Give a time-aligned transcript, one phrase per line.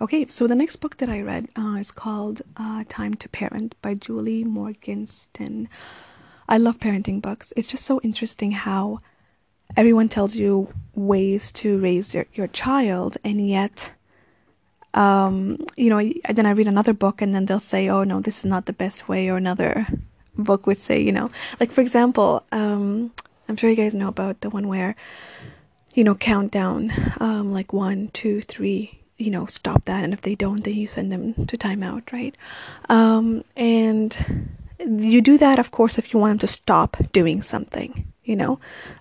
[0.00, 3.76] Okay, so the next book that I read uh, is called uh, Time to Parent
[3.80, 5.68] by Julie Morgenstern.
[6.48, 7.52] I love parenting books.
[7.56, 8.98] It's just so interesting how
[9.76, 13.92] everyone tells you ways to raise your, your child, and yet,
[14.94, 18.40] um, you know, then I read another book, and then they'll say, oh, no, this
[18.40, 19.86] is not the best way, or another
[20.36, 21.30] book would say, you know,
[21.60, 23.12] like for example, um,
[23.48, 24.96] I'm sure you guys know about the one where,
[25.94, 26.90] you know, countdown,
[27.20, 30.04] um, like one, two, three, you know, stop that.
[30.04, 32.36] And if they don't, then you send them to timeout, right?
[32.88, 34.16] Um, and
[34.78, 38.58] you do that, of course, if you want them to stop doing something, you know?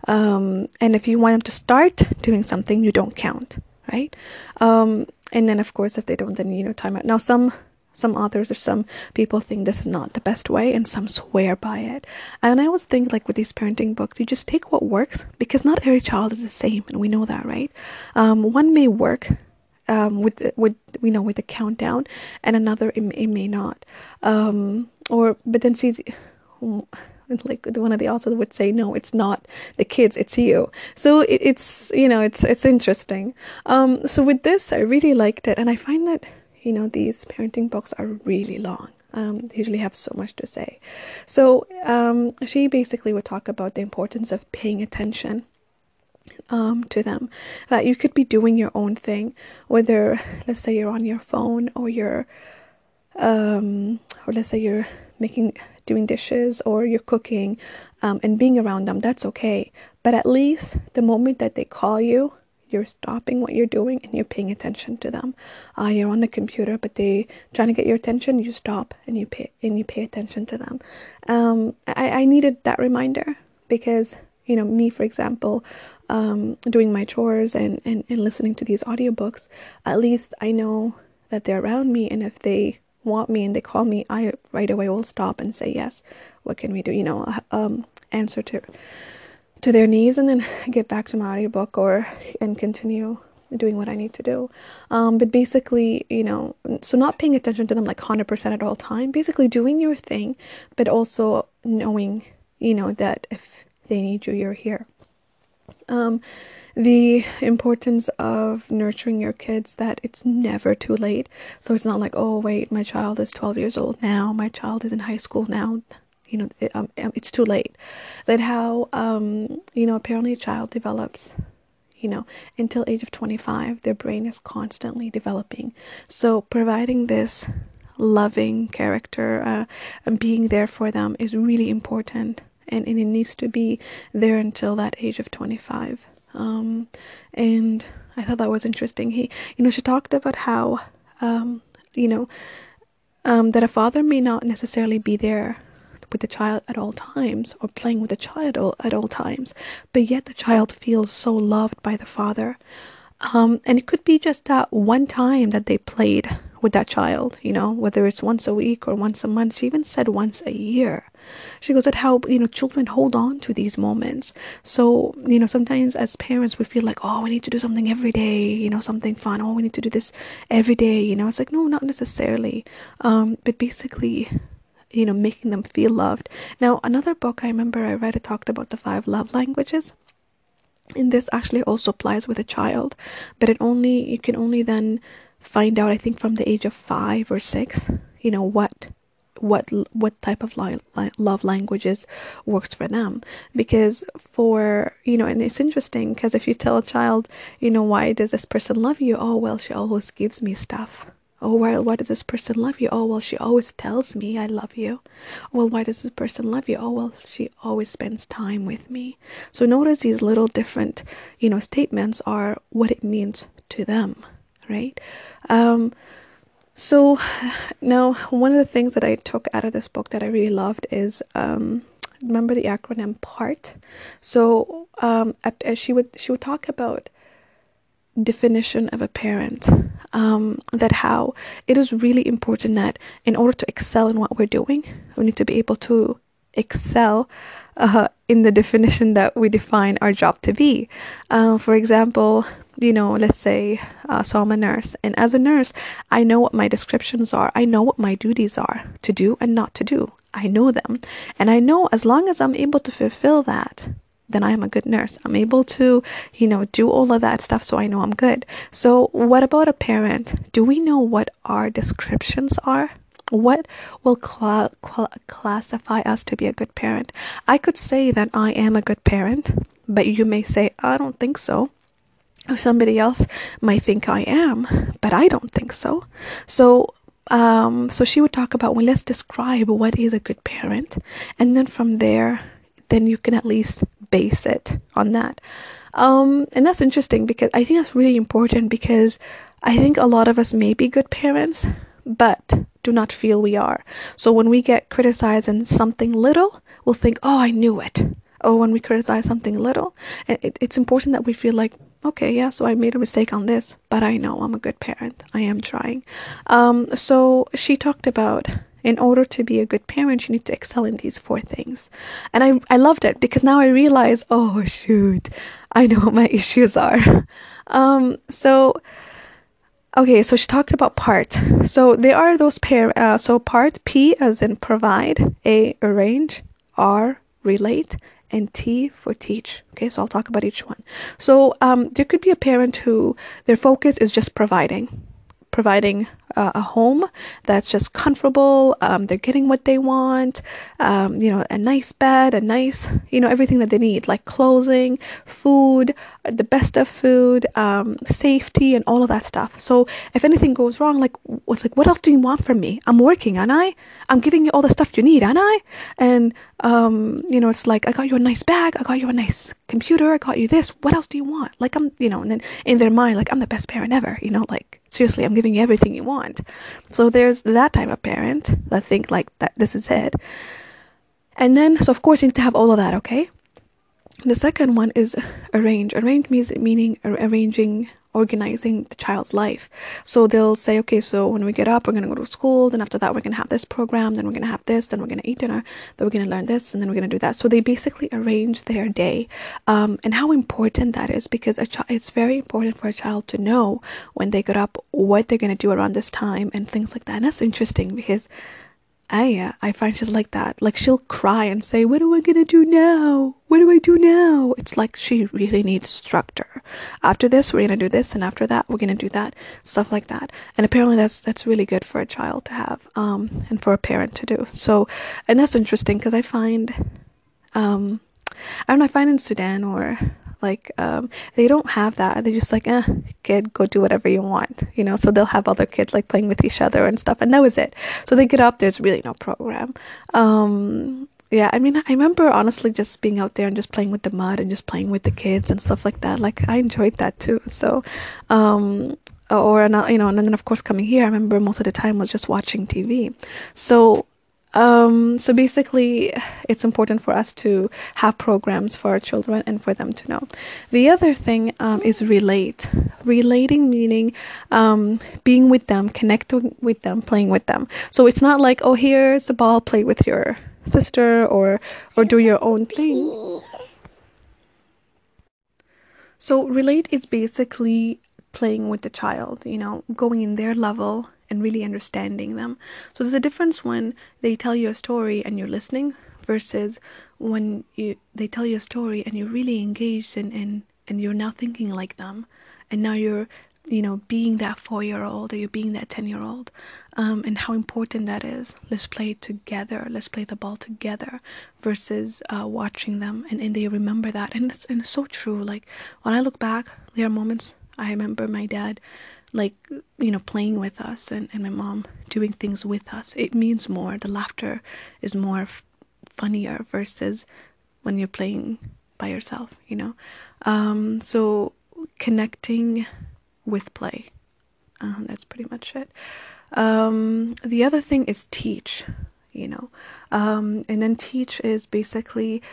[0.08, 3.58] Um, and if you want them to start doing something, you don't count,
[3.92, 4.16] right?
[4.58, 7.06] Um, and then, of course, if they don't, then, you know, timeout.
[7.06, 7.52] Now, some
[7.96, 11.56] some authors or some people think this is not the best way and some swear
[11.56, 12.08] by it
[12.42, 15.64] and i always think like with these parenting books you just take what works because
[15.64, 17.72] not every child is the same and we know that right
[18.16, 19.30] um, one may work
[19.88, 22.06] um, with with you know with the countdown,
[22.44, 23.86] and another it, it may not.
[24.22, 25.96] Um, or but then see.
[27.46, 31.22] like one of the authors would say no it's not the kids it's you so
[31.22, 33.34] it, it's you know it's it's interesting
[33.66, 36.26] um so with this i really liked it and i find that
[36.62, 40.48] you know these parenting books are really long um, they usually have so much to
[40.48, 40.80] say
[41.26, 45.46] so um, she basically would talk about the importance of paying attention
[46.50, 47.30] um, to them.
[47.70, 49.36] That you could be doing your own thing,
[49.68, 52.28] whether let's say you're on your phone or you're,
[53.16, 54.88] um, or let's say you're
[55.20, 55.54] making,
[55.86, 57.58] doing dishes or you're cooking,
[58.02, 59.00] um, and being around them.
[59.00, 59.72] That's okay.
[60.04, 62.34] But at least the moment that they call you,
[62.70, 65.36] you're stopping what you're doing and you're paying attention to them.
[65.78, 68.40] Uh, you're on the computer, but they trying to get your attention.
[68.40, 70.80] You stop and you pay and you pay attention to them.
[71.28, 73.38] Um, I, I needed that reminder
[73.68, 75.64] because you know me for example
[76.10, 79.48] um, doing my chores and, and, and listening to these audiobooks
[79.86, 80.96] at least i know
[81.30, 84.70] that they're around me and if they want me and they call me i right
[84.70, 86.04] away will stop and say yes
[86.44, 88.62] what can we do you know um, answer to
[89.62, 92.08] to their needs and then get back to my audiobook or
[92.42, 93.18] and continue
[93.58, 94.50] doing what I need to do.
[94.92, 98.76] Um, but basically, you know, so not paying attention to them like 100% at all
[98.76, 100.36] time, basically doing your thing,
[100.76, 102.24] but also knowing,
[102.60, 104.86] you know, that if they need you, you're here.
[105.90, 106.22] Um,
[106.76, 111.30] the importance of nurturing your kids that it's never too late.
[111.60, 114.86] So it's not like, oh, wait, my child is 12 years old now, my child
[114.86, 115.82] is in high school now.
[116.28, 117.76] You know, it, um, um, it's too late.
[118.26, 121.34] That how, um, you know, apparently a child develops
[122.04, 122.26] you know,
[122.58, 125.74] until age of 25, their brain is constantly developing.
[126.10, 127.48] So providing this
[127.98, 129.66] loving character uh,
[130.06, 133.80] and being there for them is really important and, and it needs to be
[134.14, 136.00] there until that age of 25
[136.34, 136.88] um,
[137.34, 137.86] and
[138.18, 140.80] i thought that was interesting he you know she talked about how
[141.22, 141.62] um,
[141.94, 142.28] you know
[143.26, 145.58] um, that a father may not necessarily be there
[146.12, 149.54] with the child at all times or playing with the child at all times
[149.94, 152.58] but yet the child feels so loved by the father
[153.34, 156.30] um, and it could be just that one time that they played
[156.64, 159.58] with that child, you know, whether it's once a week or once a month.
[159.58, 161.06] She even said once a year.
[161.60, 164.34] She goes at how, you know, children hold on to these moments.
[164.64, 167.90] So, you know, sometimes as parents, we feel like, oh, we need to do something
[167.90, 169.42] every day, you know, something fun.
[169.42, 170.12] Oh, we need to do this
[170.50, 171.28] every day, you know.
[171.28, 172.66] It's like, no, not necessarily.
[173.02, 174.28] Um, but basically,
[174.92, 176.30] you know, making them feel loved.
[176.60, 179.94] Now, another book I remember I read, it talked about the five love languages
[180.96, 182.94] and this actually also applies with a child
[183.40, 185.00] but it only you can only then
[185.44, 187.90] find out, I think, from the age of five or six,
[188.22, 188.88] you know, what
[189.40, 192.06] what what type of li- li- love languages
[192.46, 193.22] works for them.
[193.56, 197.28] Because for you know and it's interesting because if you tell a child
[197.60, 199.16] you know why does this person love you?
[199.18, 201.06] Oh well she always gives me stuff.
[201.42, 202.90] Oh well why does this person love you?
[202.92, 205.00] Oh well she always tells me i love you.
[205.52, 206.78] Well why does this person love you?
[206.78, 209.18] Oh well she always spends time with me.
[209.52, 211.04] So notice these little different
[211.40, 214.24] you know statements are what it means to them
[214.70, 215.00] right?
[215.50, 215.92] Um,
[216.74, 217.20] so
[217.82, 220.54] now one of the things that I took out of this book that I really
[220.54, 221.84] loved is um,
[222.22, 223.76] remember the acronym PART.
[224.22, 225.36] So um,
[225.76, 227.10] she would she would talk about
[228.22, 229.68] definition of a parent
[230.14, 231.34] um, that how
[231.68, 234.84] it is really important that in order to excel in what we're doing
[235.16, 236.20] we need to be able to
[236.54, 237.28] excel
[237.78, 240.88] uh, in the definition that we define our job to be.
[241.30, 242.46] Uh, for example,
[242.84, 245.72] you know, let's say, uh, so I'm a nurse, and as a nurse,
[246.12, 247.52] I know what my descriptions are.
[247.56, 250.12] I know what my duties are to do and not to do.
[250.34, 251.00] I know them,
[251.40, 253.88] and I know as long as I'm able to fulfill that,
[254.30, 255.18] then I am a good nurse.
[255.24, 256.04] I'm able to,
[256.34, 258.46] you know, do all of that stuff so I know I'm good.
[258.72, 260.34] So, what about a parent?
[260.52, 262.92] Do we know what our descriptions are?
[263.30, 263.68] What
[264.04, 267.14] will cl- cl- classify us to be a good parent?
[267.48, 269.52] I could say that I am a good parent,
[269.88, 271.70] but you may say, I don't think so.
[272.50, 273.26] Or somebody else
[273.62, 274.68] might think I am,
[275.00, 276.04] but I don't think so.
[276.46, 276.94] So,
[277.32, 280.98] um, so she would talk about well, let's describe what is a good parent,
[281.40, 282.42] and then from there,
[282.90, 285.40] then you can at least base it on that.
[285.94, 289.20] Um, and that's interesting because I think that's really important because
[289.64, 291.66] I think a lot of us may be good parents,
[292.06, 292.54] but
[292.84, 293.86] do not feel we are.
[294.18, 298.02] So when we get criticized in something little, we'll think, oh, I knew it.
[298.44, 299.96] Or when we criticize something little,
[300.28, 301.74] it, it's important that we feel like,
[302.06, 304.80] okay, yeah, so I made a mistake on this, but I know I'm a good
[304.80, 305.24] parent.
[305.34, 306.04] I am trying.
[306.48, 308.48] Um, so she talked about
[308.84, 311.90] in order to be a good parent, you need to excel in these four things.
[312.34, 315.30] And I, I loved it because now I realize, oh, shoot,
[315.72, 317.26] I know what my issues are.
[317.68, 318.74] Um, so,
[319.96, 321.34] Okay, so she talked about part.
[321.66, 322.92] So there are those pair.
[322.98, 326.42] Uh, so part P as in provide, A arrange,
[326.78, 327.96] R relate,
[328.34, 329.64] and T for teach.
[329.72, 330.84] Okay, so I'll talk about each one.
[331.18, 333.16] So um, there could be a parent who
[333.46, 335.04] their focus is just providing,
[335.52, 337.06] providing uh, a home
[337.44, 338.76] that's just comfortable.
[338.82, 340.42] Um, they're getting what they want.
[340.80, 344.26] Um, you know, a nice bed, a nice, you know, everything that they need, like
[344.26, 345.94] clothing, food,
[346.24, 349.60] the best of food, um, safety, and all of that stuff.
[349.60, 351.16] So if anything goes wrong, like,
[351.46, 352.80] what's like, what else do you want from me?
[352.88, 353.76] I'm working, aren't I?
[354.10, 355.60] I'm giving you all the stuff you need, aren't I?
[355.98, 356.34] And
[356.64, 359.14] um, you know, it's like I got you a nice bag, I got you a
[359.14, 360.70] nice computer, I got you this.
[360.82, 361.52] What else do you want?
[361.60, 364.18] Like I'm, you know, and then in their mind, like I'm the best parent ever.
[364.22, 366.23] You know, like seriously, I'm giving you everything you want.
[366.90, 370.16] So there's that type of parent that think like that this is it.
[371.38, 373.30] And then, so of course, you need to have all of that, okay?
[374.26, 375.16] The second one is
[375.54, 375.94] arrange.
[375.94, 379.70] Arrange means meaning arranging organizing the child's life.
[380.06, 382.70] So they'll say, okay, so when we get up, we're going to go to school.
[382.70, 384.16] Then after that, we're going to have this program.
[384.16, 384.88] Then we're going to have this.
[384.88, 385.64] Then we're going to eat dinner.
[385.98, 386.74] Then we're going to learn this.
[386.74, 387.36] And then we're going to do that.
[387.36, 389.28] So they basically arrange their day.
[389.68, 393.38] Um, and how important that is because a it's very important for a child to
[393.38, 393.82] know
[394.14, 397.06] when they get up what they're going to do around this time and things like
[397.06, 397.18] that.
[397.18, 398.28] And that's interesting because
[399.10, 400.62] I uh, I find she's like that.
[400.62, 403.36] Like she'll cry and say, "What am I gonna do now?
[403.48, 406.64] What do I do now?" It's like she really needs structure.
[407.04, 409.36] After this, we're gonna do this, and after that, we're gonna do that.
[409.64, 410.32] Stuff like that.
[410.58, 413.78] And apparently, that's that's really good for a child to have, um, and for a
[413.78, 414.46] parent to do.
[414.50, 414.88] So,
[415.28, 416.74] and that's interesting because I find,
[417.56, 418.00] um,
[418.68, 420.00] I don't know, I find in Sudan or
[420.44, 422.24] like um, they don't have that.
[422.24, 422.84] They're just like, eh,
[423.24, 424.96] kid, go do whatever you want, you know.
[424.96, 427.58] So they'll have other kids like playing with each other and stuff, and that was
[427.58, 427.76] it.
[428.06, 428.60] So they get up.
[428.60, 429.74] There's really no program.
[430.14, 434.04] Um, yeah, I mean, I remember honestly just being out there and just playing with
[434.04, 436.20] the mud and just playing with the kids and stuff like that.
[436.20, 437.42] Like I enjoyed that too.
[437.48, 437.84] So,
[438.30, 438.96] um,
[439.32, 441.98] or you know, and then of course coming here, I remember most of the time
[441.98, 443.16] was just watching TV.
[443.56, 444.06] So
[444.54, 446.14] um, so basically,
[446.48, 450.28] it's important for us to have programs for our children and for them to know.
[450.72, 452.70] The other thing um, is relate.
[453.04, 454.14] Relating meaning
[454.52, 457.68] um, being with them, connecting with them, playing with them.
[457.90, 461.60] So it's not like, oh, here's a ball, play with your sister, or
[461.98, 463.42] or do your own thing.
[466.20, 468.00] So relate is basically
[468.32, 472.58] playing with the child, you know, going in their level and really understanding them.
[472.94, 475.96] So there's a difference when they tell you a story and you're listening
[476.28, 476.80] versus
[477.18, 481.22] when you they tell you a story and you're really engaged and and, and you're
[481.26, 482.28] now thinking like them.
[482.70, 483.28] And now you're
[483.66, 486.52] you know being that four year old or you're being that ten year old
[486.98, 488.56] um, and how important that is.
[488.70, 489.88] Let's play together.
[489.90, 491.20] Let's play the ball together
[491.62, 493.26] versus uh, watching them.
[493.32, 494.36] And, and they remember that.
[494.36, 495.44] And it's, and it's so true.
[495.44, 495.66] Like
[496.04, 498.80] when i look back there are moments i remember my dad
[499.34, 499.56] like
[499.98, 503.14] you know playing with us and, and my mom doing things with us.
[503.16, 503.98] It means more.
[503.98, 504.62] The laughter
[505.02, 505.64] is more f-
[506.18, 507.26] funnier versus
[507.82, 508.60] when you're playing
[508.98, 509.96] by yourself you know?
[510.46, 511.54] Um, so
[512.00, 512.86] connecting
[513.46, 514.06] with play.
[514.82, 515.90] Um, that's pretty much it.
[516.54, 518.84] Um, the other thing is teach
[519.32, 519.70] you know?
[520.12, 522.44] Um, and then teach is basically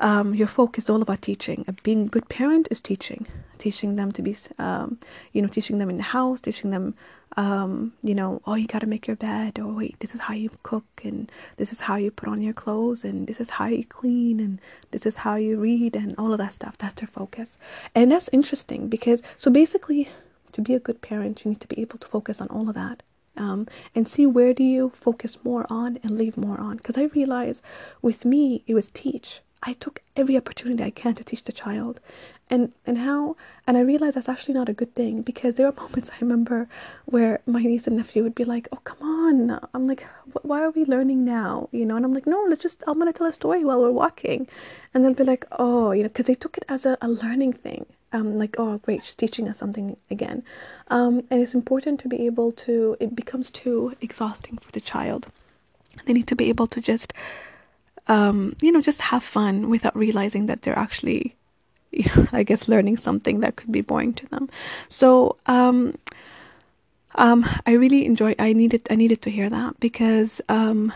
[0.00, 1.64] um, your focus is all about teaching.
[1.82, 3.26] Being a good parent is teaching,
[3.58, 4.98] teaching them to be, um,
[5.32, 6.94] you know, teaching them in the house, teaching them,
[7.36, 10.34] um, you know, oh, you got to make your bed, or wait, this is how
[10.34, 13.66] you cook, and this is how you put on your clothes, and this is how
[13.66, 16.76] you clean, and this is how you read, and all of that stuff.
[16.78, 17.58] That's their focus,
[17.94, 20.08] and that's interesting because so basically,
[20.52, 22.74] to be a good parent, you need to be able to focus on all of
[22.74, 23.02] that.
[23.34, 27.04] Um, and see where do you focus more on and leave more on because i
[27.04, 27.62] realize
[28.02, 32.00] with me it was teach I took every opportunity I can to teach the child,
[32.50, 35.72] and and how and I realized that's actually not a good thing because there are
[35.76, 36.68] moments I remember
[37.04, 40.04] where my niece and nephew would be like, "Oh come on," I'm like,
[40.42, 43.12] "Why are we learning now?" You know, and I'm like, "No, let's just I'm gonna
[43.12, 44.48] tell a story while we're walking,"
[44.92, 47.52] and they'll be like, "Oh," you know, because they took it as a, a learning
[47.52, 47.86] thing.
[48.14, 50.42] Um, like, oh, great, she's teaching us something again.
[50.88, 55.28] Um, and it's important to be able to, it becomes too exhausting for the child.
[56.04, 57.14] They need to be able to just
[58.08, 61.34] um, you know, just have fun without realizing that they're actually,
[61.90, 64.48] you know, I guess learning something that could be boring to them.
[64.88, 65.96] So, um,
[67.16, 68.34] um, I really enjoy.
[68.38, 68.86] I needed.
[68.90, 70.92] I needed to hear that because um,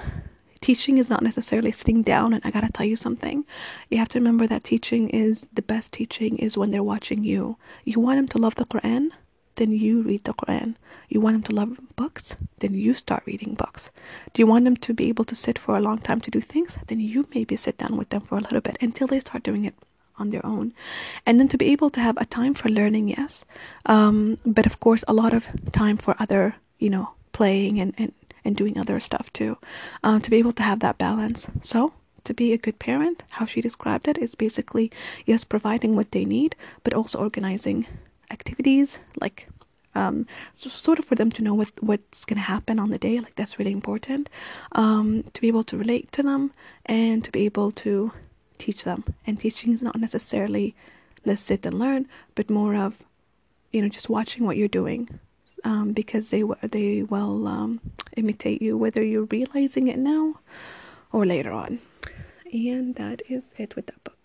[0.60, 3.44] teaching is not necessarily sitting down and I gotta tell you something.
[3.90, 7.56] You have to remember that teaching is the best teaching is when they're watching you.
[7.84, 9.10] You want them to love the Quran
[9.56, 10.76] then you read the Quran.
[11.08, 12.36] You want them to love books?
[12.60, 13.90] Then you start reading books.
[14.32, 16.40] Do you want them to be able to sit for a long time to do
[16.40, 16.78] things?
[16.86, 19.64] Then you maybe sit down with them for a little bit until they start doing
[19.64, 19.74] it
[20.18, 20.72] on their own.
[21.26, 23.44] And then to be able to have a time for learning, yes.
[23.84, 28.12] Um, but of course, a lot of time for other, you know, playing and, and,
[28.44, 29.58] and doing other stuff too.
[30.02, 31.48] Um, to be able to have that balance.
[31.62, 31.92] So,
[32.24, 34.90] to be a good parent, how she described it is basically,
[35.26, 37.86] yes, providing what they need, but also organizing
[38.30, 39.48] activities like
[39.96, 43.18] um, so sort of for them to know what what's to happen on the day
[43.18, 44.28] like that's really important
[44.72, 46.52] um, to be able to relate to them
[46.84, 48.12] and to be able to
[48.58, 49.04] teach them.
[49.26, 50.74] And teaching is not necessarily
[51.24, 53.02] let's sit and learn but more of
[53.72, 55.08] you know just watching what you're doing
[55.64, 57.80] um, because they they will um,
[58.16, 60.38] imitate you whether you're realizing it now
[61.12, 61.78] or later on.
[62.52, 64.15] And that is it with that book